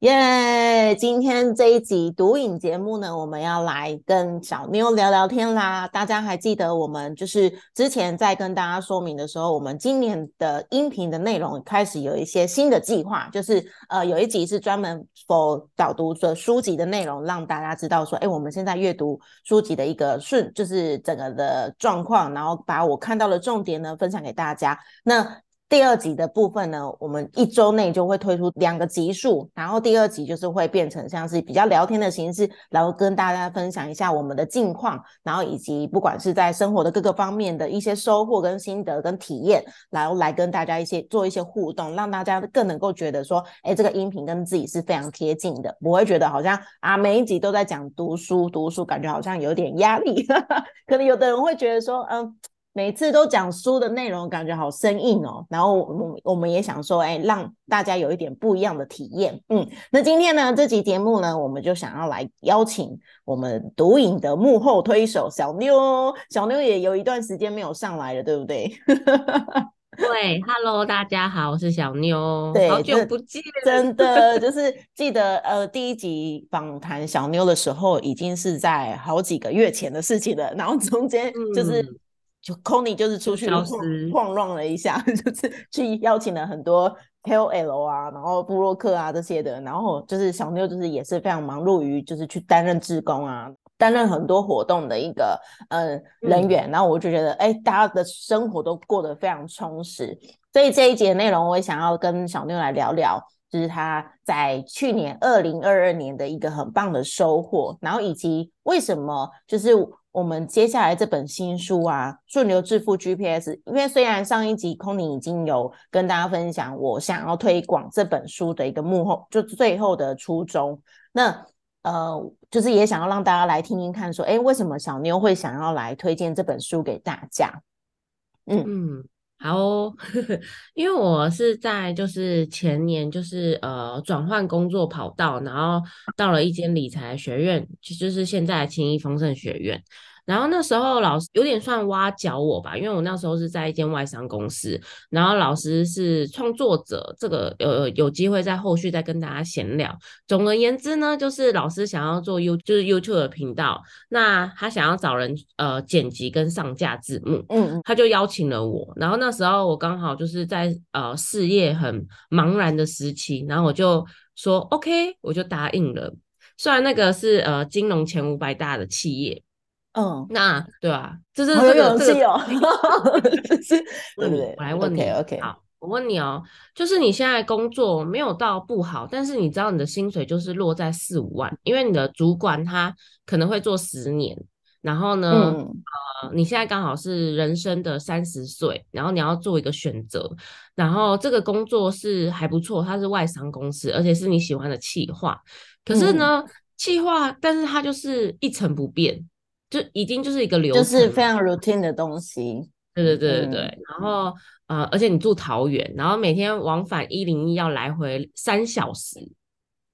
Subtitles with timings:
[0.00, 0.96] 耶！
[0.98, 5.86] 今天这一集读影节目呢，我们要来跟小妞聊聊天啦。
[5.88, 24.78] 大家还记得我们就是之前在跟大家说明的时候，我们今年的音频的内容开始有一些新的计划，就是呃有一集是专门 for 导读的书籍的内容，让大家知道说，哎，我们现在阅读书籍的一个顺，就是整个的状况，然后把我看到的重点呢分享给大家。
[25.04, 50.26] 那第二集的部分呢，我们一周内就会推出两个集数，然后第二集就是会变成像是比较聊天的形式，然后跟大家分享一下我们的近况，然后以及不管是在生活的各个方面的一些收获跟心得跟体验，然后来跟大家一些做一些互动，让大家更能够觉得说，哎，这个音频跟自己是非常贴近的，不会觉得好像啊每一集都在讲读书读书，感觉好像有点压力，
[50.88, 52.36] 可能有的人会觉得说，嗯。
[52.80, 55.44] 每次都讲书的内容，感觉好生硬哦。
[55.50, 59.38] 然后我我们也想说，哎，让大家有一点不一样的体验。
[59.50, 66.10] 嗯，那今天呢，这集节目呢，我们就想要来邀请我们读影的幕后推手小妞。
[66.30, 68.72] 小妞也有一段时间没有上来了，对不对？
[69.98, 72.50] 对，Hello，大家好，我是小妞。
[72.54, 80.50] 对，好久不见，真的就是记得呃，第一集访谈小妞的时候，已经是在好几个月前的事情了。
[80.54, 81.86] 然后中间就是。
[82.42, 83.50] 就 Conny 就是出去
[84.12, 86.90] 晃晃了一下， 就是去邀请了很多
[87.22, 100.18] KOL 啊，然后布洛克啊这些的，然后就是小妞就是也是非常忙碌于就是去担任志工啊，担任很多活动的一个呃人员，然后我就觉得哎，大家的生活都过得非常充实，
[100.50, 109.76] 所以这一节内容我也想要跟小妞来聊聊，就是他在去年二零二二年的一个很棒的收获，然后以及为什么就是。
[110.12, 120.80] 我们接下来这本新书啊，《顺流致富 GPS》，因为虽然上一集空宁已经有跟大家分享我想要推广这本书的一个幕后，就最后的初衷，
[121.12, 121.46] 那
[121.82, 127.62] 呃，就是也想要让大家来听听看，说，哎，为什么小妞会想要来推荐这本书给大家？
[128.46, 128.64] 嗯。
[128.66, 129.04] 嗯，
[129.42, 129.90] 好，
[130.74, 135.82] 因为我是在就是前年就是呃转换工作跑道，然后
[136.14, 139.82] 到了一间理财学院，就就是现在青易丰盛学院。
[140.24, 149.96] 然后那时候老师有点算挖角我吧，因为我那时候是在一间外商公司，然后老师是创作者，这个呃有机会在后续再跟大家闲聊。
[150.26, 158.92] 总而言之呢，就是老师想要做 You 就是 YouTube 的频道，那他想要找人呃剪辑跟上架字幕，嗯，他就邀请了我。
[158.96, 164.06] 然后那时候我刚好就是在呃事业很茫然的时期，然后我就
[164.36, 166.14] 说 OK，我就答应了。
[166.56, 169.42] 虽然那个是呃金融前五百大的企业。
[169.92, 171.16] 嗯，那对吧？
[171.34, 172.38] 就是这个这个，
[173.60, 173.76] 是，
[174.16, 174.54] 对不对？
[174.56, 176.40] 我来问你，OK，好，我问你哦，
[176.76, 182.94] 就是你现在工作没有到不好，但是你知道你的薪水就是落在四五万，因为你的主管他
[183.26, 184.36] 可能会做十年，
[184.80, 185.52] 然后呢，
[186.22, 190.30] 呃，你现在刚好是人生的三十岁，然后你要做一个选择，
[190.76, 195.36] 然后这个工作是还不错，它是外商公司，而且是你喜欢的企划，
[195.84, 196.44] 可是呢，
[196.76, 199.26] 企划，但是它就是一成不变。
[199.70, 202.70] 就已经就是一个流程，就是非常 routine 的东西。
[202.92, 203.78] 对对对对对。
[203.88, 204.34] 然后
[204.66, 209.20] 呃，而且你住桃园，然后每天往返一零一要来回三小时。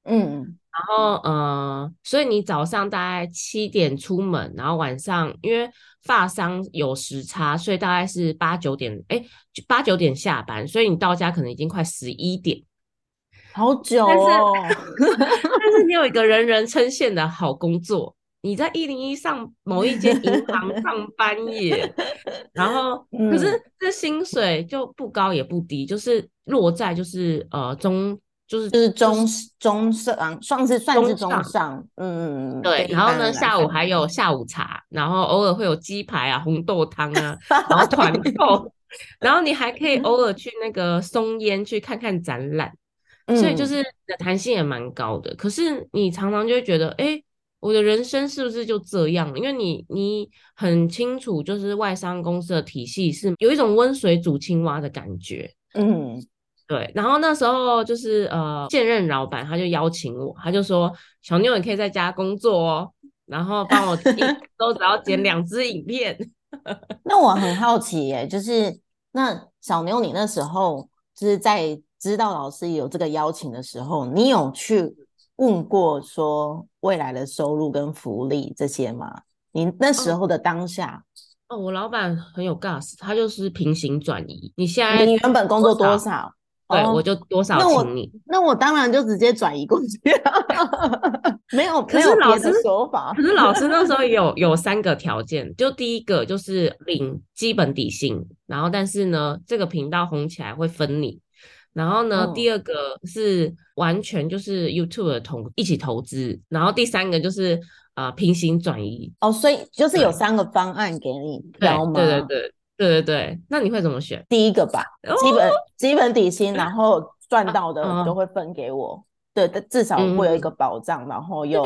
[0.05, 0.57] 嗯。
[0.73, 5.71] 然后呃，所以你早上大概七点出门，然后晚上因为
[6.03, 9.23] 发商有时差，所以大概是八九点，哎，
[9.69, 12.63] 八九点下班，所以你到家可能已经快十一点。
[13.53, 14.53] 好久哦。
[14.59, 18.16] 但是你有一个人人称羡的好工作。
[18.47, 21.93] 你在一零一上某一间银行 上班耶，
[22.53, 28.17] 然后 可是这薪水就不高也不低，就是落在就是呃中
[28.47, 29.27] 就是就是中
[29.59, 32.87] 中上，算是算是中上，嗯嗯对。
[32.89, 37.37] 然后呢，下午还有下午茶，然后偶尔会有鸡排啊、红豆汤啊，
[37.69, 38.71] 然后团 购，
[39.19, 42.73] 然后你还可以偶尔去那个松烟去看看展览，
[43.27, 45.35] 所以就是的弹性也蛮高的。
[45.35, 47.21] 可是你常常就会觉得，哎。
[47.67, 49.37] 我的人生是不是就这样？
[49.37, 55.51] 因为你你很清楚，就是外商公司的体系是有一种温水煮青蛙的感觉。
[55.75, 56.25] 嗯，
[56.69, 56.89] 对。
[56.95, 60.93] 然后那时候就是呃，现任老板他就邀请我，他就说
[61.23, 62.91] ：“小妞，你可以在家工作哦，
[63.27, 63.99] 然后帮我一
[64.57, 66.17] 周只要剪两支影片。
[67.03, 68.79] ”那我很好奇耶，就是
[69.11, 74.95] 那小妞，你那时候就是在知道老师有这个邀请的时候，你有去
[75.37, 79.13] 问过说未来的收入跟福利这些吗？
[79.51, 81.03] 你那时候的当下，
[81.49, 84.53] 哦，我老板很有 gas，他就是平行转移。
[84.57, 86.33] 你现在你原本工作多多少？
[86.69, 88.11] 对，哦我就多少请你。
[88.27, 90.01] 那我当然就直接转移过去，
[91.57, 93.23] 没有可是老师说法可。
[93.23, 101.21] 是老师那时候 有有三个条件，就第一个就是领基本底薪，然后但是呢，这个频道红起来会分你。
[101.77, 107.61] 然后呢，嗯第二个是完全就是 YouTube 的投一起投资，然后第三个就是
[107.97, 109.13] 呃平行转移。
[109.21, 111.93] 哦，所以就是有三个方案给你对挑吗？
[111.93, 114.25] 对对对对对对，那你会怎么选？
[114.27, 119.05] 第一个吧，哦基本基本底薪，然后赚到的嗯都会分给我。
[119.35, 121.63] 对，但至少会有一个保障，然后又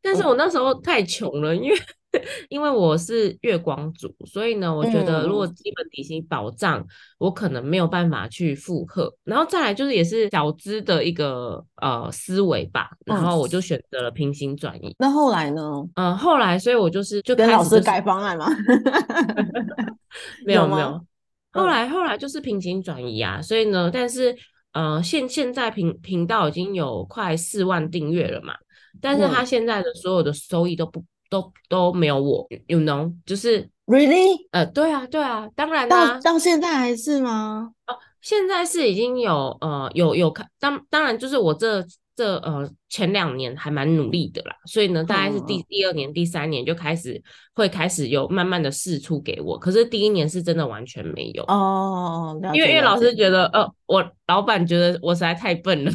[0.00, 1.76] 但是我那时候太穷了，因为
[2.48, 6.84] 因为我是月光族，所以呢，我觉得如果嗯基本底薪保障，
[7.18, 9.12] 我可能没有办法去负荷。
[9.22, 14.94] 然后再来就是也是小资的一个呃思维吧，然嗯后我就选择了平行转移。
[14.98, 15.62] 那后来呢？
[15.94, 18.46] 嗯、后来所以我就是就跟老师改方案吗？
[20.44, 20.88] 有吗没有没有，
[21.52, 24.36] 后嗯来后来就是平行转移啊，所以呢，但是
[24.72, 28.54] 呃现现在频频道已经有快四万订阅了嘛，
[29.00, 34.46] 但是他嗯现在的所有的收益都不都都没有我，you know，就是 Really？
[34.50, 37.70] 呃对啊对啊，当然啦、到到现在还是吗？
[37.86, 41.82] 哦现在是已经有呃有有看，当当然就是我这
[42.14, 47.22] 这呃前两年还蛮努力的啦，所以呢，大概是第第二年、第三年就开始
[47.54, 55.90] 会开始有慢慢的试出给我，可是第一年是真的完全没有，哦，因为因为老师觉得呃我老板觉得我实在太笨了，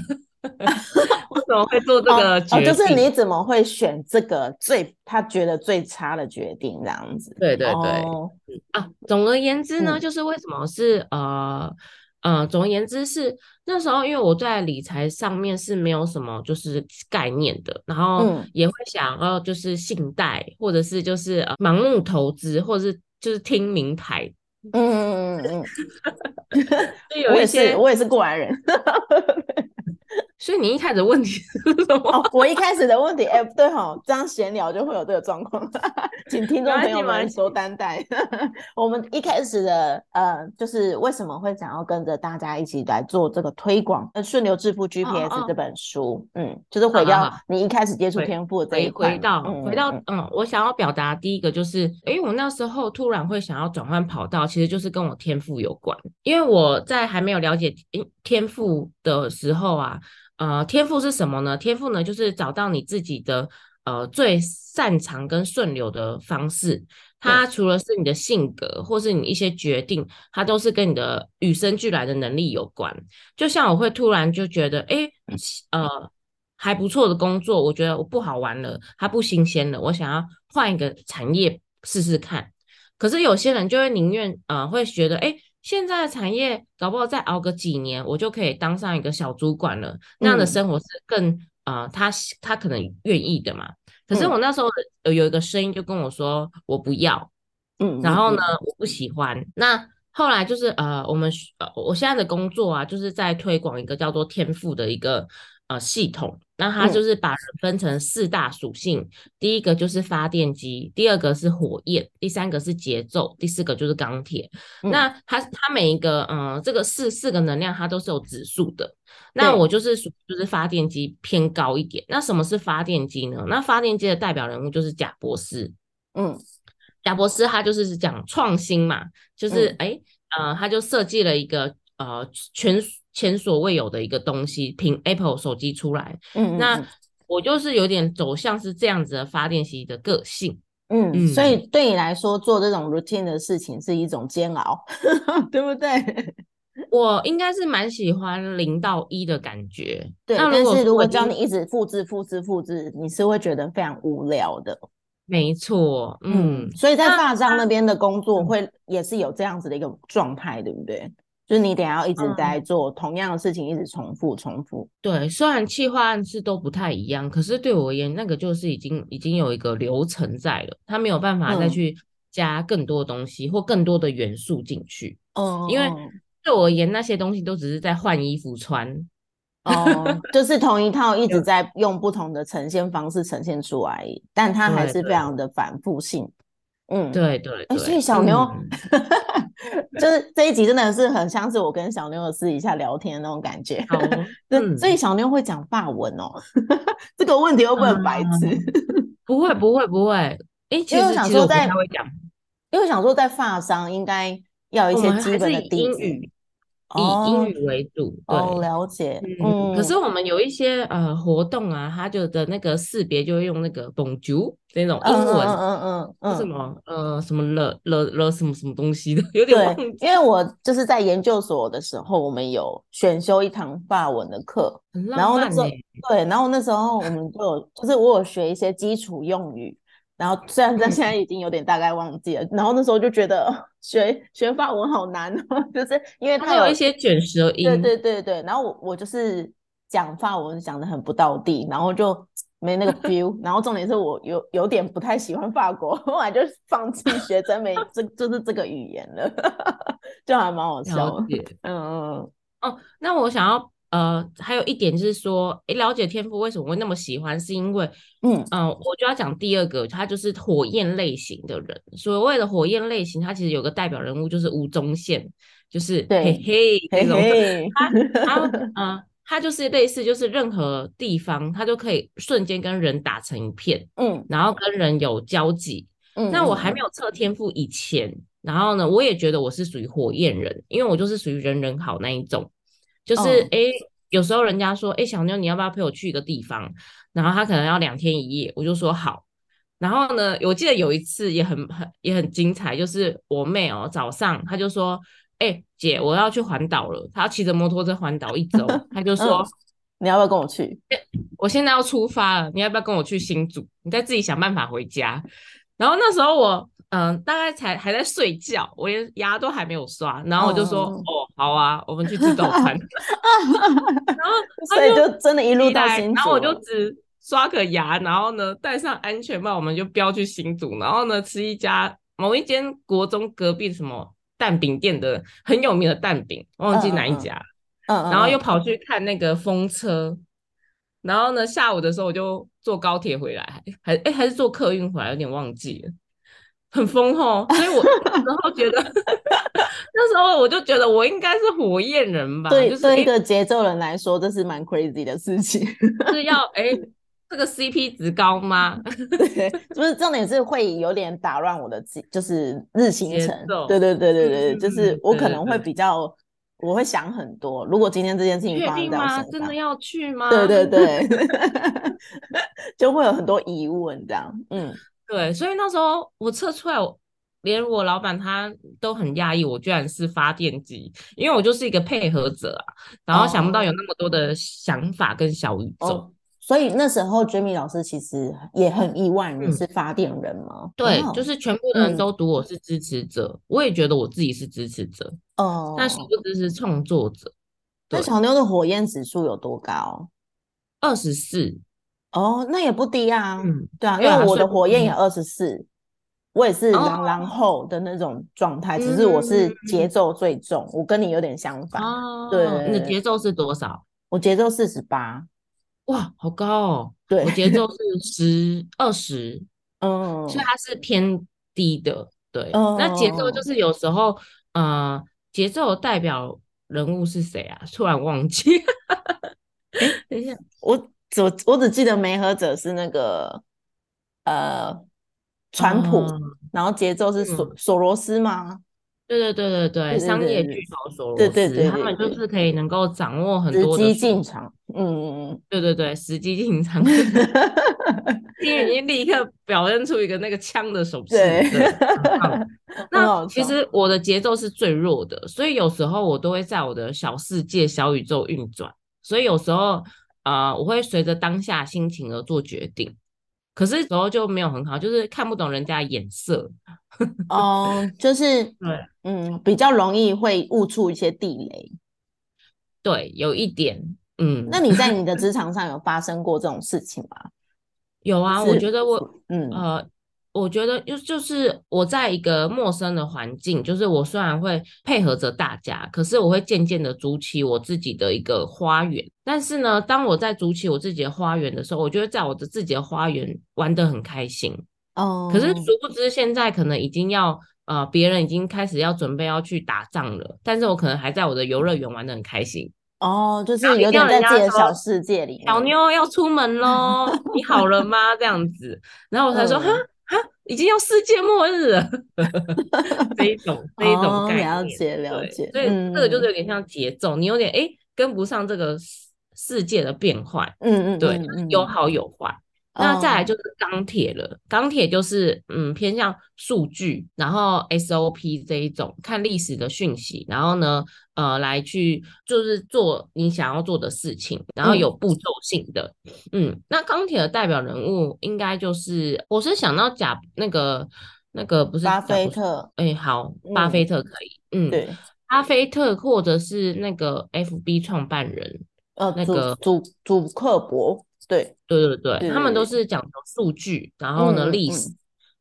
[1.31, 2.65] 为什么会做这哦个决哦，定？
[2.65, 7.35] 就是你怎么会选这个最他觉得最差的决定这样子？
[7.39, 7.91] 对对对。
[8.03, 8.31] 哦
[8.71, 11.71] 啊，总而言之呢，嗯就是为什么是呃
[12.21, 24.31] 呃，总而言之是那时候，因为我在理财上面是没有什么就是概念的，然后嗯也会想要就是信贷，或者是就是呃盲目投资，或者是就是听名牌，
[24.73, 25.63] 嗯嗯嗯嗯
[27.13, 27.75] 就嗯， 我也是，。
[27.75, 28.55] 我也是过来人。
[30.37, 31.29] 所以你一开始问题
[31.63, 32.11] 是什么？
[32.11, 35.65] 哦，我一开始的问题，哎、对哈，这样闲聊就会有这个状况，
[36.29, 38.05] 请听众朋友们多担待。
[38.75, 44.09] 我们一开始的呃，就是为什么会想要跟着大家一起来做这个推广？
[44.13, 55.97] 呃，顺流致富 GPS 哦这本书，嗯，就是回到你一开始接触天赋的这一回块回到嗯回到嗯嗯，我想要表达第一个就是，因为我那时候突然会想要转换跑道，其实就是跟我天赋有关。
[56.23, 59.99] 因为我在还没有了解天天赋的时候啊，
[60.37, 61.57] 呃，天赋是什么呢？
[61.57, 63.47] 天赋呢，就是找到你自己的
[63.85, 66.83] 呃最擅长跟顺流的方式。
[67.19, 72.95] 它除了是你的性格，或是你一些决定，它都是跟你的与生俱来的能力有关。
[73.35, 75.09] 就像我会突然就觉得，哎，
[75.71, 75.89] 呃，
[76.55, 80.23] 还不错的工作，我觉得我不好玩了，它不新鲜了，我想要
[80.53, 82.51] 换一个产业试试看。
[82.99, 85.35] 可是有些人就会宁愿呃，会觉得，哎，
[85.65, 90.47] 现在的产业搞不好再熬个几年，我就可以当上一个小主管了，那样的嗯。
[90.47, 93.67] 生活是更呃，他他可能愿意的嘛。
[94.07, 94.29] 可是嗯。
[94.29, 94.67] 我那时候
[95.05, 97.31] 有有一个声音就跟我说，我不要，
[97.79, 99.43] 嗯，然后呢嗯，，我不喜欢。
[99.55, 105.27] 那后来就是呃，我们呃，我现在的工作啊，就是在推广一个叫做天赋的一个
[105.67, 106.39] 呃系统。
[106.57, 109.05] 那它嗯就是把人分成四大属性，
[109.39, 114.49] 第一个就是发电机，第二个是火焰，第三个是节奏，第四个就是钢铁。
[114.83, 118.95] 嗯那它它每一个呃这个四四个能量它都是有指数的。
[119.33, 122.03] 那我就是属就是发电机偏高一点。
[122.07, 123.43] 那什么是发电机呢？
[123.49, 125.73] 那发电机的代表人物就是贾博士。
[126.13, 126.39] 嗯
[127.03, 129.03] 贾博士他就是讲创新嘛，
[129.35, 130.03] 就是嗯哎、诶
[130.39, 132.81] 呃，他就设计了一个呃前
[133.13, 136.17] 前所未有的一个东西，凭 Apple 手机出来。
[136.33, 136.85] 嗯，那嗯
[137.27, 140.59] 我就是有点走向是这样子的发电机的个性。
[140.89, 144.79] 嗯嗯，所以嗯对你来说，做这种 routine 的事情是一种煎熬，
[145.51, 145.89] 对不对？
[146.91, 150.05] 我应该是蛮喜欢零到一的感觉。
[150.25, 154.77] 对，那但是如果如果说我已经教你一直复制、复制、复制，你是会觉得非常无聊的。
[155.25, 161.11] 没错，嗯，所以在那发章那边的工作嗯会也是有这样子的一个状态，对不对？
[161.47, 164.89] 就是你得要一直嗯在做同样的事情，一直重复、重复。
[165.01, 171.95] 对，虽然企划案是都不太一样，可是对我而言，那个就是已经已经有一个流程在了，他没有办法再嗯去
[172.31, 175.17] 加更多的东西或更多的元素进去。
[175.33, 176.09] 嗯，因为嗯
[176.43, 179.07] 对我而言，那些东西都只是在换衣服穿。
[179.65, 179.73] 哦，
[180.31, 186.29] 就是同一套一直在用不同的呈现方式呈现出来但它还是非常的反复性。
[186.87, 188.69] 嗯，对对哎，对，所以小牛嗯
[189.99, 193.85] 就是这一集真的是很像是我跟小妞的私底下聊天的那种感觉。
[194.77, 196.31] 所以小妞会讲法文哦，
[197.17, 198.57] 这个问题会不会很白痴？
[199.25, 200.15] 不会不会不会，
[200.69, 201.69] 哎，其因为我实其实我想说在
[202.71, 204.37] 因为想说在发商应该
[204.69, 205.91] 要有一些基本的英。
[205.97, 206.29] 语
[206.95, 208.37] 以哦英语为主，对。
[208.37, 209.21] 哦，了解。
[209.23, 225.65] 嗯，嗯，可是我们有一些呃活动啊，他就的那个识别就会用那个 Bonjour 那种英文，嗯嗯嗯什么呃什么了了了什么什么东西的，有点忘对，记，因为我就是在研究所的时候，我们有选修一堂法文的课，很然后那时候。
[226.09, 229.75] 对，然后那时候我们就有，就是我有学一些基础用语，
[230.17, 230.91] 然后虽然在嗯。
[230.91, 239.51] 现在已经有点大概忘记了，然后那时候就觉得 学学法文好难哦， 就是因为它有有一些卷舌音，对对对对，然后我我就是
[239.89, 242.27] 讲法文讲的很不到地，然后就
[242.59, 249.29] 没那个 feel， 然后重点是我有有点不太喜欢法国，后来就放弃学真没这就是这个语言了，
[250.25, 251.17] 就还蛮好笑。
[251.63, 252.31] 嗯嗯。
[252.61, 257.85] 哦，那我想要呃，还有一点就是说，诶，了解天赋为什么会那么喜欢，是因为
[258.23, 261.81] 嗯嗯、呃我就要讲第二个，他就是火焰类型的人。
[261.95, 265.25] 所谓的火焰类型，他其实有个代表人物就是吴宗宪，
[265.69, 267.17] 就是对嘿嘿嘿这种。
[267.21, 267.69] 嘿，
[268.25, 268.41] 他
[268.75, 275.87] 呃，他就是类似，就是任何地方他都可以瞬间跟人打成一片，嗯然后跟人有交集。
[276.15, 282.49] 嗯，那我还没，有测天赋以前，然后呢，我也觉得我是属于火焰人，因为我就是属于人人好那一种，
[283.05, 283.71] 就是嗯诶，
[284.09, 286.69] 有时候人家说，诶，小妞你要不要陪我去一个地方？
[287.13, 289.23] 然后他可能要两天一夜，我就说好。
[289.79, 294.99] 然后呢，我记得有一次也很很也很精彩，就是我妹哦，早上她就说，
[295.39, 299.37] 哎、姐，我要去环岛了，她要骑着摩托车环岛一周， 她就说。
[299.37, 299.45] 嗯
[299.97, 300.77] 你要不要跟我去？
[301.37, 303.65] 我现在要出发了，你要不要跟我去新竹？
[303.81, 305.23] 你再自己想办法回家。
[305.77, 312.65] 然后那时候我嗯、大概才还在睡觉，我连牙都还没有刷，然后我就说、哦好啊，我们去吃早餐。
[312.67, 314.33] 然后
[314.73, 327.41] 所以就真的一路到新竹，然后我就只刷个牙，然后呢戴上安全帽，我们就飙去新竹，然后呢吃一家某一间国中隔壁什么蛋饼店的很有名的蛋饼，忘记哪一家。
[327.87, 330.17] 然后又嗯跑去看那个风车，
[331.03, 335.91] 然后呢，下午的时候我就坐高铁回来，还哎还是坐客运回来，有点忘记了，
[336.71, 337.45] 很疯吼。
[337.53, 338.81] 所以我那时候觉得，
[340.37, 345.65] 我就觉得我应该是火焰人吧，对就是对一个节奏人来说，这是蛮 crazy 的事情。
[346.11, 346.77] 是要哎
[347.29, 348.79] 这个 CP 值高吗？
[349.17, 353.35] 对，不是重点是会有点打乱我的节，就是日行节程。
[353.47, 356.13] 奏对对对对对，嗯就是嗯我可能会比较，
[356.59, 357.65] 我会想很多。
[357.65, 358.97] 如果今天这件事情确发生定吗？
[358.97, 360.29] 在我身上真的，要去吗？
[360.29, 361.07] 对 对对，
[362.77, 364.31] 就会有很多疑问这样。
[364.51, 364.71] 嗯，
[365.07, 366.97] 对，所以那时候我测出来，我
[367.45, 372.73] 连我老板他都很讶异，我居然是发电机，因为我就是一个配合者啊，
[373.05, 375.87] 然后想不到有那么多的想法跟小宇宙。
[375.87, 376.11] 哦，
[376.41, 380.71] 所以那时候 Jamie 老师其实也很意外，你嗯是发电人吗？
[380.75, 387.31] 对，就是全部的人嗯都读我是支持者，我也觉得我自己是支持者，哦，但殊不知是创作者。
[387.87, 390.09] 对那小妞的火焰指数有多高？
[390.81, 391.57] 二十四，
[392.11, 393.41] 哦，那也不低啊。
[393.43, 395.65] 嗯，对啊，因为我的火焰也二十四，
[396.35, 403.85] 我也是哦狼狼后的那种状态，只是我是嗯节奏最重，我跟你有点相反，哦，对你的节奏是多少？
[404.09, 405.25] 我节奏四十八，
[405.85, 406.93] 哇，好高哦！
[407.07, 409.41] 对我节奏是十二十，
[409.79, 412.09] 嗯，所以它是偏低的。
[412.31, 414.17] 对，嗯那节奏嗯就是有时候，
[414.51, 415.01] 呃，
[415.31, 416.37] 节奏代表
[416.67, 417.61] 人物是谁啊？
[417.73, 418.51] 突然忘记。
[420.09, 420.77] 等一下，我
[421.09, 423.41] 只我只记得梅和者是那个
[424.25, 424.77] 呃
[425.55, 426.19] 川普，哦
[426.51, 428.59] 然后节奏是索索罗斯吗？
[429.07, 441.15] 对对对对对，商业巨头索罗对对斯，他对对对们就是可以能够掌握很时机多的数进场，嗯嗯对对对，时机进场， 嗯，因为已经立刻表现出一个那个枪的手势，
[442.91, 448.71] 那其实我的节奏是最弱的，所以有时候我都会在我的小世界、小宇宙运转，
[449.03, 449.83] 所以有时候
[450.23, 452.95] 呃，我会随着当下心情而做决定。
[453.55, 456.51] 可是有时候就没有很好，就是看不懂人家的眼色。
[457.29, 461.71] 哦，就是对嗯，比较容易会误触一些地雷。
[462.83, 467.31] 对，有一点，嗯，那你在你的 职场上有发生过这种事情吗？
[468.03, 469.89] 有啊，我觉得我嗯呃，
[470.35, 479.01] 我觉得就就是我在一个陌生的环境，就是我虽然会配合着大家，可是我会渐渐的筑起我自己的一个花园。
[479.23, 483.25] 但是呢，当我在筑起我自己的花园的时候，我就会在我的自己的花园
[483.55, 484.53] 玩得很开心。
[484.95, 492.69] 哦，可是殊不知，现在可能已经要呃别人已经开始要准备要去打仗了，但是我可能还在我的游乐园玩的很开心。
[492.99, 495.41] 哦，就是有点在自己的小世界里。
[495.45, 498.15] 小妞要出门喽， 你好了吗？
[498.17, 499.79] 这样子，然后我才说哈哈，
[500.45, 501.89] 已经要世界末日了。
[503.17, 505.49] 这一种 这一种概念，了解了解。
[505.51, 508.77] 所以这个就是有点像节奏，你有点哎跟不上这个
[509.35, 510.47] 世界的变换。
[510.59, 512.35] 嗯嗯，对，有好有坏。
[512.77, 525.93] 那再来就是钢铁了，钢铁就是嗯偏向数据，然后 SOP 这一种看历史的讯息，然后呢呃来去就是做你想要做的事情，然后有步骤性的，
[526.33, 530.85] 嗯，那钢铁的代表人物应该就是我是想到贾那个
[531.31, 534.89] 那个不是巴菲特，哎好，巴菲特可以，嗯，对，
[535.29, 538.65] 巴菲特或者是那个 FB 创办人，
[538.95, 541.05] 呃那个主主克伯。
[541.27, 543.09] 对对对对，他们都是讲求
[543.43, 544.89] 数据，然后呢历史，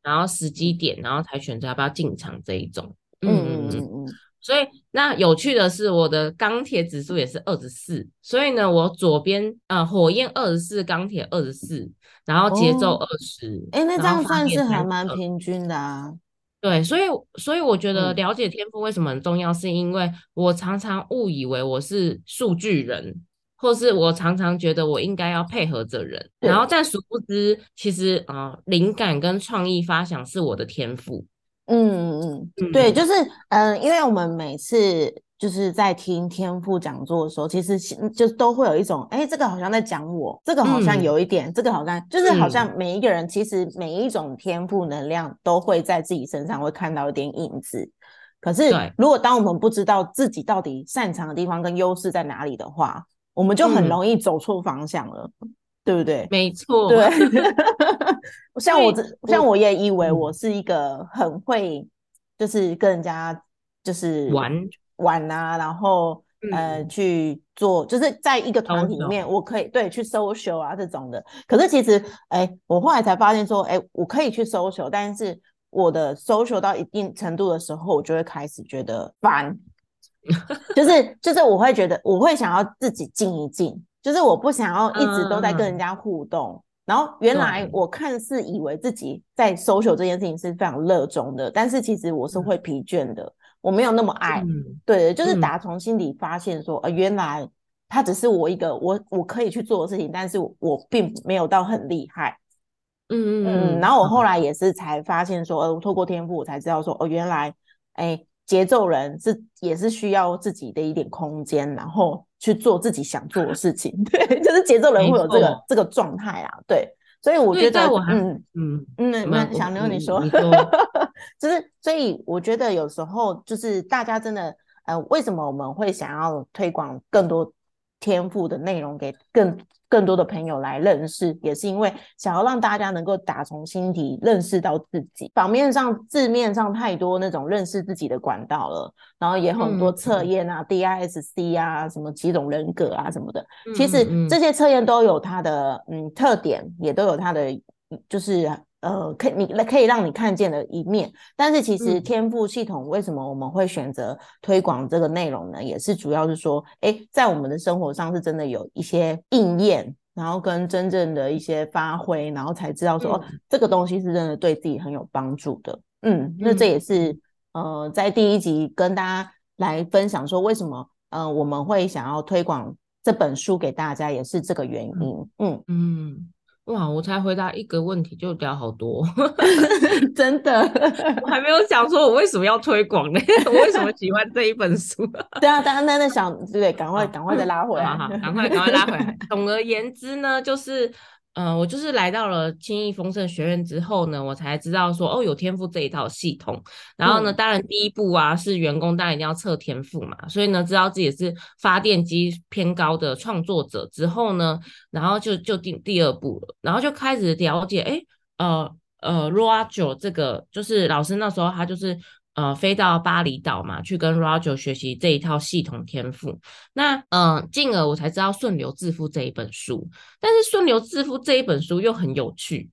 [0.01, 2.95] 然后时机点，然后才选择要不要进场这一种。
[3.21, 4.13] 嗯嗯嗯嗯。
[4.41, 11.91] 所以那有趣的是，我的钢铁指数也是二十四，所以呢，我左边呃火焰二十四，钢铁二十四，
[12.25, 13.67] 然后节奏二十。
[13.71, 16.13] 哎，那这样算是还蛮平均的啊。
[16.61, 17.01] 对，所以
[17.39, 23.23] 所以我觉得了解天赋为什么很重要，是因为我常常误以为我是数据人。
[23.57, 31.25] 或是我常常觉得我应该要配合着人，然后但殊不知，其实啊，灵感跟创意发想是我的天赋。
[31.67, 33.11] 嗯嗯嗯，对，就是
[33.49, 47.89] 嗯，因为我们每次就是在听天赋讲座的时候，其实就都会有一种，哎，这个好像在讲我，这个好像有一点，这个好像就是好像每一个人其实每一种天赋能量都会在自己身上会看到一点影子。
[48.39, 53.03] 可是如果当我们不知道自己到底擅长的地方跟优势在哪里的话，
[53.35, 55.29] 我们就很容易走错方向了，
[55.83, 56.27] 对不对？
[56.31, 57.07] 没错，对。
[58.59, 61.85] 像我这，像我也以为我是一个很会，
[62.37, 63.39] 就是跟人家
[63.83, 64.51] 就是玩
[64.95, 66.23] 玩啊，然后
[66.53, 71.23] 呃去做，就是在一个团体里面，我可以对去 social 啊这种的。
[71.45, 75.37] 可是其实，哎，我后来才发现说，哎，我可以去 social，但是
[75.69, 79.53] 我的 social 到一定程度的时候，我就会开始觉得烦。
[80.75, 86.61] 就 是就是，我会觉得我会想要自己静一静，就是我不想要一直都在跟人家互动。
[86.85, 94.43] 然后原来我看似以为自己在 social 这件事情是非常热衷的，但是其实我是会疲倦的，我没有那么爱。
[94.85, 97.47] 对，就是打从心里发现说，呃，原来
[97.89, 102.37] 它只是我一个我我可以去做的事情，但是我并没有到很厉害。
[103.09, 103.79] 嗯嗯嗯。
[103.79, 107.53] 然后我后来也是才发现说，呃，透过天赋我才知道说，哦，原来，
[107.93, 108.23] 哎。
[108.45, 113.91] 节奏人是也是需要自己的一点空间，然后去做自己想做的事情。
[114.05, 116.59] 对，就是节奏人会有这个这个状态啊。
[116.67, 116.87] 对，
[117.21, 120.21] 所以我觉得，嗯嗯嗯，那小牛你说，
[121.39, 124.55] 就是所以我觉得有时候就是大家真的，
[124.85, 127.51] 呃，为什么我们会想要推广更多
[128.05, 129.57] 天赋的内容给更。
[129.87, 135.31] 更多的朋友来认识，也是因为想要让大家能够打从心底认识到自己。
[135.33, 143.45] 表面上、字面上太多那种认识自己的管道了，然后也很多测验啊，DISC 啊，什么几种人格啊什么的。
[143.75, 147.61] 其实这些测验都有它的嗯特点，也都有它的
[148.09, 148.49] 就是。
[148.85, 155.63] 呃，可你可以让你看见的一面，但是其实天赋系统为什么我们会选择推广这个内容呢？
[155.63, 165.79] 也是主要是说，哎，在我们的生活上是真的有一些应验，然后跟真正的一些发挥，然后才知道说，哦，这个东西是真的对自己很有帮助的。
[166.03, 167.17] 嗯，那这也是
[167.53, 172.71] 呃，在第一集跟大家来分享说，为什么呃我们会想要推广
[173.01, 174.93] 这本书给大家，也是这个原因。
[175.39, 176.27] 嗯嗯。
[176.65, 176.89] 哇！
[176.89, 179.03] 我才回答一个问题就聊好多，
[180.15, 180.61] 真的，
[181.21, 183.19] 我还没有想说我为什么要推广呢？
[183.45, 185.05] 我为什么喜欢这一本书？
[185.39, 189.15] 对啊，大家在在想，对，赶快赶快再拉回来，好好，赶快赶快拉回来。
[189.29, 190.91] 总而言之呢，就是。
[191.35, 196.63] 嗯，我就是来到了轻易丰盛学院之后呢，我才知道说哦，有天赋这一套系统。
[196.95, 204.57] 然后呢，当然第一步啊是员工当然一定要测天赋嘛，所以呢，知道自己是发电机偏高的创作者之后呢，
[204.91, 208.01] 然后就就定第二步了，然后就开始了解，哎，
[208.37, 211.97] 呃呃，Roger 这个就是老师那时候他就是。
[212.35, 216.39] 呃，飞到巴厘岛嘛，去跟 Roger 学习这一套系统天赋。
[216.73, 219.89] 那嗯，进而我才知道《顺流致富》这一本书。
[220.19, 222.69] 但是《顺流致富》这一本书又很有趣，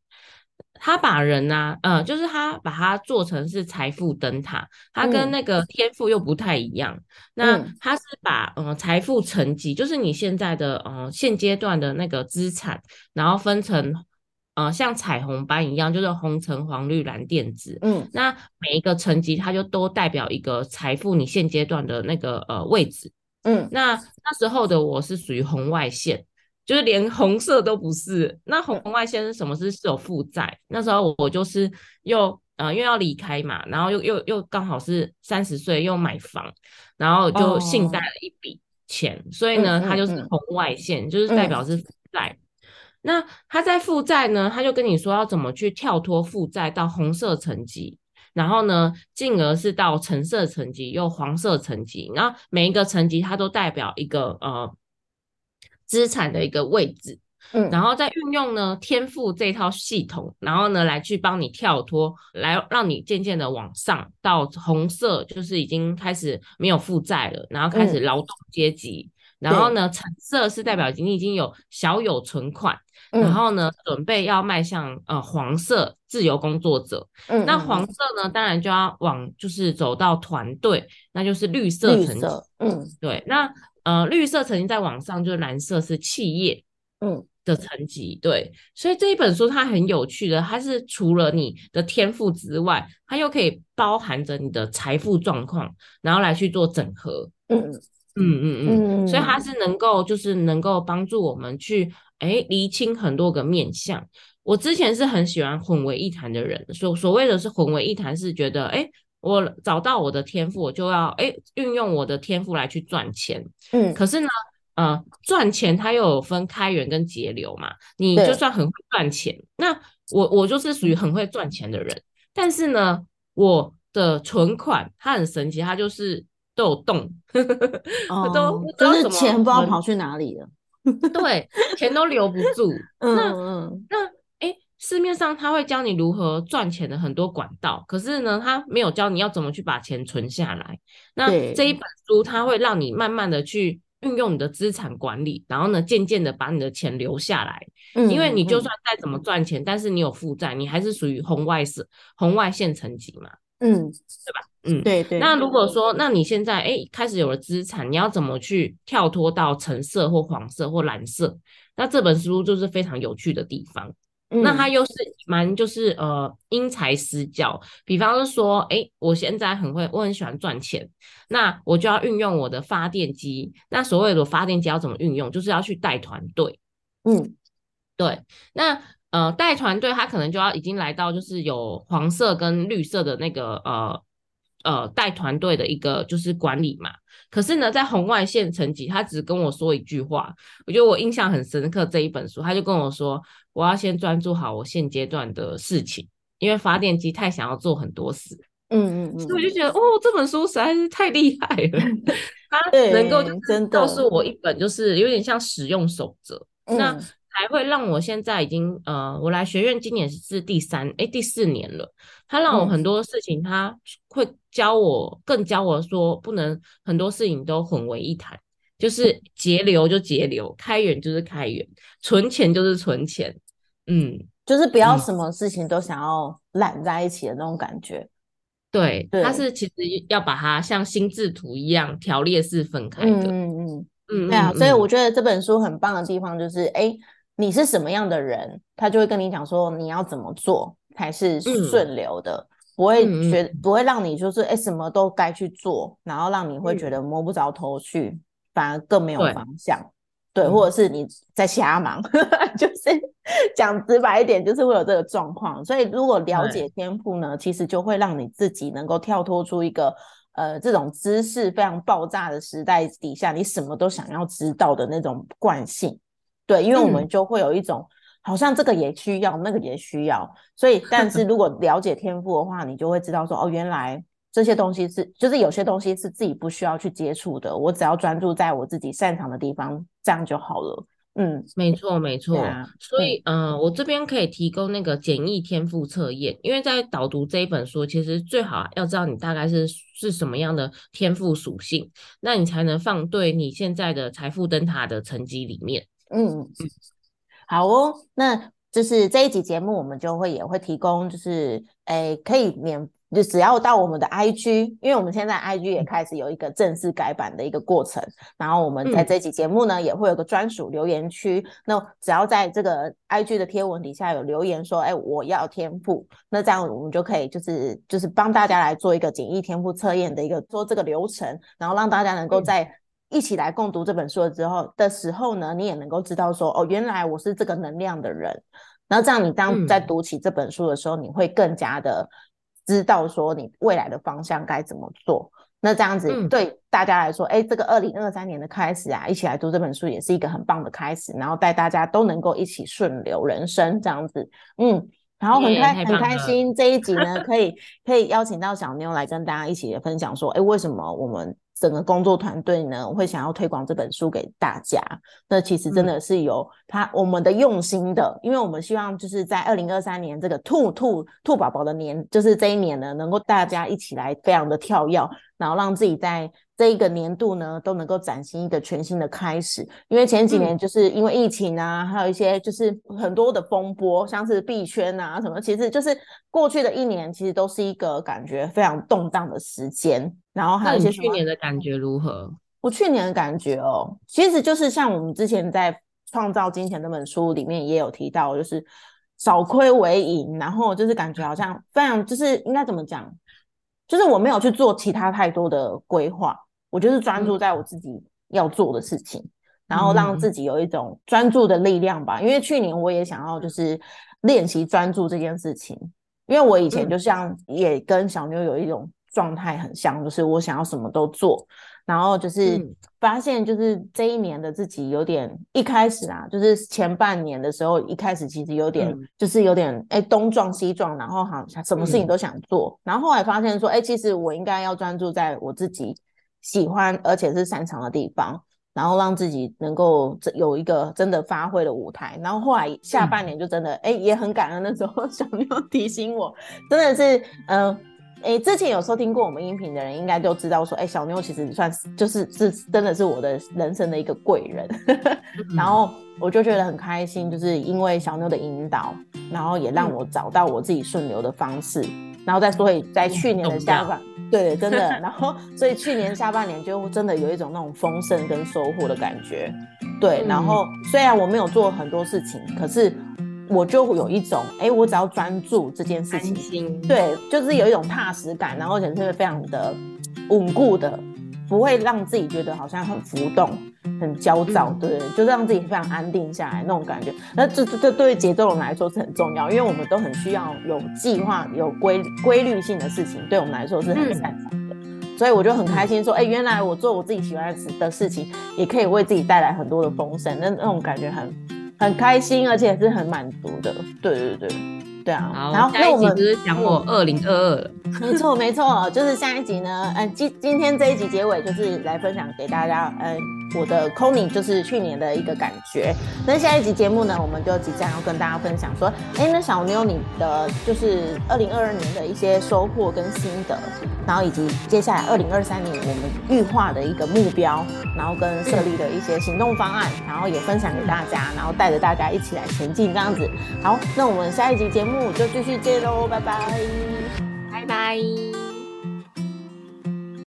[0.75, 6.99] 他把人呢，嗯，就是他把它做成是财富灯塔，它跟那个天赋又不太一样。
[7.35, 13.95] 那他是把嗯财富层级，就是你现在的嗯现阶段的那个资产，然后分成
[14.55, 17.79] 呃像彩虹斑一样，就是红橙黄绿蓝靛紫。
[17.83, 23.11] 嗯那每一个层级，它就都代表一个财富你现阶段的那个呃位置。
[23.45, 26.25] 嗯那那时候的我是属于红外线，
[26.65, 28.39] 就是连红色都不是。
[28.45, 29.57] 那红外线是什么？
[29.57, 30.59] 是是有负债。
[30.69, 31.71] 那时候我就是
[32.03, 36.53] 又呃，因为要离开嘛，然后又又又刚好是三十岁，又买房，
[36.97, 42.37] 然后就信贷了一笔钱，所以呢，嗯嗯它就是嗯红外线，就是代表是负债。
[43.03, 47.99] 那他在负债呢，他就跟你说要怎么去跳脱负债到红色层级，
[48.33, 54.73] 然后呢，进而是到橙色层级，又黄色层级，然后每一个层级它都代表一个呃
[55.85, 57.19] 资产的一个位置，
[57.53, 69.11] 嗯，然后再运用呢天赋这套系统，然后呢来去帮你跳脱，来让你渐渐的往上到红色，就是已经开始没有负债了，然后开始嗯劳动阶级。
[69.39, 72.79] 然后呢，橙色是代表你已经有小有存款，
[73.13, 77.07] 然嗯后呢，准备要迈向呃黄色自由工作者。
[77.29, 82.27] 嗯嗯那黄嗯色呢，当然就要往就是走到团队，那就是绿色层级。
[82.59, 83.53] 嗯对，那
[83.85, 86.65] 呃绿色层级再往上就是蓝色是企业
[87.01, 88.19] 嗯的层级。
[88.23, 95.71] 对，所以这一本书它很有趣的，它是除了你的天赋之外，它又可以包含着你的财富状况，
[96.01, 97.29] 然后来去做整合。
[97.49, 97.71] 嗯
[98.17, 104.07] 嗯嗯嗯，嗯，所以它是能够就是能够帮助我们去哎厘清很多个面相。
[104.43, 108.89] 我之前是很喜欢混为一谈的人，所所谓的是混为一谈，是觉得哎
[109.21, 113.45] 我找到我的天赋，我就要哎运用我的天赋来去赚钱。
[113.71, 114.29] 嗯可是呢，
[114.75, 117.71] 呃，赚钱它又有分开源跟节流嘛。
[117.99, 119.73] 你就算很会赚钱，那
[120.11, 122.03] 我我就是属于很会赚钱的人，
[122.35, 123.01] 但是呢，
[123.35, 126.25] 我的存款它很神奇，它就是
[126.57, 127.41] 都有洞，都
[128.15, 130.49] 哦不知道就是钱不知道跑去哪里了。
[131.15, 132.73] 对，钱都留不住。
[133.01, 133.99] 嗯那嗯那
[134.41, 140.79] 诶，市面上他会教你如何赚钱的很多管道，可是呢，他没有教你要怎么去把钱存下来。
[141.15, 147.65] 那这一本书，它会让你慢慢的去运用你的资产管理，然后呢，渐渐的把你的钱留下来。
[147.95, 151.87] 嗯，因为你就嗯算再怎么赚钱，但是你有负债，你还是属于红外色
[152.17, 153.31] 红外线层级嘛。
[153.63, 153.93] 嗯。
[154.65, 161.37] 嗯，对对，那如果说，那你现在哎开始有了资产，你要怎么去跳脱到橙色或黄色或蓝色？
[161.75, 163.93] 那这本书就是非常有趣的地方。
[164.29, 164.73] 那它嗯。
[164.73, 164.93] 又是
[165.27, 170.89] 蛮就是呃因材施教，比方说，哎，我现在很会，我很喜欢赚钱，
[171.29, 173.53] 那我就要运用我的发电机。
[173.69, 176.61] 那所谓的发电机要怎么运用，就是要去带团队。
[177.03, 177.35] 嗯。
[177.97, 178.21] 对，
[178.53, 178.81] 那
[179.13, 184.03] 呃带团队，他可能就要已经来到就是有黄色跟绿色的那个呃
[184.65, 186.91] 呃带团队的一个就是管理嘛。
[187.31, 190.35] 可是呢，在红外线层级，他只跟我说一句话，
[190.67, 191.87] 我觉得我印象很深刻。
[191.87, 193.23] 这一本书，他就跟我说，
[193.55, 196.07] 我要先专注好我现阶段的事情，
[196.39, 198.37] 因为发电机太想要做很多事。
[198.69, 201.81] 嗯嗯嗯，所以我就觉得，哦，这本书实在是太厉害了，
[202.51, 206.43] 它能够真的告诉我一本就是有点像使用守则。
[206.67, 211.93] 那嗯才会让我现在已经呃，我来学院今年是第三哎第四年了，
[212.29, 212.83] 他让我嗯很。
[212.83, 218.37] 多事情他会教我，更教我说不能很多事情都混为一谈，
[218.77, 221.65] 就是节流就节流，开源就是开源，
[222.01, 223.33] 存钱就是存钱，
[223.87, 224.99] 嗯，就是不要嗯。
[224.99, 228.09] 什么事情都想要揽在一起的那种感觉。
[228.73, 229.23] 对，对。
[229.23, 229.73] 它是其实
[230.09, 236.93] 要把它像心智图一样条列式分开嗯的，嗯嗯，嗯对啊，所以我觉得这本书很棒的地方就是，哎，
[237.43, 248.17] 你是什么样的人，他就会跟你讲说你要怎么做才是嗯顺流的，不会觉不会让你就是哎什么都该去做，然后让你会觉嗯得摸不着头绪，
[248.55, 249.79] 反而更没有方向。
[250.33, 252.01] 对，嗯或者是你在瞎忙，
[252.57, 252.91] 就是
[253.57, 255.65] 讲直白一点，就是会有这个状况。
[255.65, 259.95] 所以如果了解天赋呢，其实就会让你自己能够跳脱出一个
[260.35, 265.99] 呃这种知识非常爆炸的时代底下，你什么都想要知道的那种惯性。
[266.47, 267.87] 对，因为我们嗯就会有一种、
[268.23, 274.05] 好像这个也需要，那个也需要，所以但是如果了解天赋的话，你就会知道说哦，原来。
[274.35, 280.87] 这些东西是，就是有些东西是自己不需要去接触的，我只要专注在我自己擅长的地方，这样就好了。
[281.17, 282.41] 嗯，没错，没错。
[282.41, 295.85] 啊所以，嗯、我这边可以提供那个简易天赋测验，因为在导读这一本书，其实最好要知道你大概是是什么样的天赋属性，那你才能放对你现在的财富灯塔的成绩里面。
[296.13, 296.47] 嗯，
[297.47, 308.03] 好哦，那就是这一集节目，我们就会也会提供，就是诶，可以免就只要到我们的 IG，因为我们现在 IG 也开始有一个正式改版的一个过程，
[308.39, 322.67] 然后我们在这期节目呢也会有个专属留言区，那只要在这个 IG 的贴文底下有留言说，哎，我要天赋，那这样我们就可以就是就是帮大家来做一个简易天赋测验的一个做这个流程，然后让大家能够在
[323.13, 328.43] 一起来共读这本书之后的时候呢，你也能够知道说，哦，原来我是这个能量的人，
[328.89, 332.09] 然后这样你当在读起这本书的时候，你会更加的。
[332.65, 335.29] 知道说你未来的方向该怎么做，
[335.61, 344.81] 那这样子对大家来说，哎，这个二零二三年的开始啊，一起来读这本书也是一个很棒的开始，然后带大家都能够一起顺流人生这样子，嗯，
[345.19, 347.53] 然后很开很开心这一集呢，可以
[347.85, 351.37] 可以邀请到小妞来跟大家一起分享说，哎，为什么我们。
[351.63, 354.83] 整个工作团队呢，我会想要推广这本书给大家。
[355.29, 366.29] 那其实真的是有他我们的用心的，因为我们希望就是在二零二三年这个兔兔兔宝宝的年，就是这一年呢，能够大家一起来非常的跳跃，然后让自己在。
[366.55, 369.67] 这一个年度呢，都能够崭新一个全新的开始。
[369.89, 375.99] 因为前几年就是因为疫情啊，还有一些就是很多的风波，像是币圈啊什么，其实就是
[376.31, 380.15] 过去的一年，其实都是一个感觉非常动荡的时间。
[380.33, 382.33] 然后还有一些去年的感觉如何？
[382.61, 385.73] 我去年的感觉哦，其实就是像我们之前在
[386.11, 388.65] 《创造金钱》那本书里面也有提到，就是
[389.19, 393.13] 少亏为盈，然后就是感觉好像非常就是应该怎么讲，
[393.89, 396.39] 就是我没有去做其他太多的规划。
[396.71, 399.23] 我就是专注在我自己要做的事情，
[399.67, 402.21] 然后让自己有一种专注的力量吧。
[402.21, 403.79] 因为去年我也想要就是
[404.23, 405.77] 练习专注这件事情，
[406.27, 411.47] 因为我以前就像也跟小妞有一种状态很像，就是我想要什么都做，
[411.85, 412.61] 然后就是
[412.99, 425.95] 发现就是这一年的自己有点一开始啊，就是前半年的时候，一开始其实有点就是有点哎东撞西撞，然后好像什么事情都想做，然后后来发现说，哎，其实我应该要专注在我自己。
[426.45, 428.43] 喜欢而且是擅长的地方，
[428.75, 432.19] 然后让自己能够有一个真的发挥的舞台。
[432.21, 436.35] 然后后来下半年就真的哎也很感恩，那时候 小妞提醒我，
[436.69, 437.79] 真的是嗯
[438.23, 444.69] 哎之前有收听过我们音频的人应该都知道说哎小妞其实算是就是是真的是我的人生的一个贵人。
[445.57, 448.95] 然后我就觉得很开心，就是因为小妞的引导，
[449.31, 451.85] 然后也让我找到我自己顺流的方式。
[452.25, 454.01] 然后再所以在去年的下半。
[454.31, 454.79] 对，真的。
[455.01, 459.53] 然后，所以去年下半年就真的有一种那种丰盛跟收获的感觉。
[460.01, 462.97] 对，然后虽然我没有做很多事情，可是
[463.53, 469.75] 我就有一种，哎，我只要专注这件事情，对，就是有一种踏实感，然后而且是非常的
[470.29, 470.99] 稳固的，
[471.49, 473.51] 不会让自己觉得好像很浮动。
[474.01, 477.13] 很焦躁，对，就是让自己非常安定下来那种感觉。
[477.35, 484.77] 那这这这对节奏人来说是很重要，因为我们都很需要有计划、有规规律性的事情，对我们来说是很擅长的。
[485.17, 491.33] 所以我就很开心说，哎，原来我做我自己喜欢的事情，也可以为自己带来很多的丰盛，那那种感觉很
[491.83, 493.75] 很开心，而且是很满足的。
[494.01, 494.49] 对对对。
[495.05, 503.17] 对啊，然后那我们就是讲我二零二二了，没错没错，就是下一集呢，嗯，今今天这一集结尾就是来分享给大家，呃，
[503.55, 505.95] 我的 c o n y 就是去年的一个感觉。
[506.27, 513.57] 那下一集节目呢，我们就即将要跟大家分享说，哎，那小妞你的就是二零二二年的一些收获跟心得，
[514.07, 517.65] 然后以及接下来二零二三年我们预划的一个目标，
[517.97, 523.29] 然后跟设立的一些行动方案，然后也分享给大家，然后带着大家一起来前进这样子。
[523.63, 525.13] 好，那我们下一集节目。
[525.13, 526.59] 就继续见喽，拜拜，
[527.63, 528.52] 拜拜。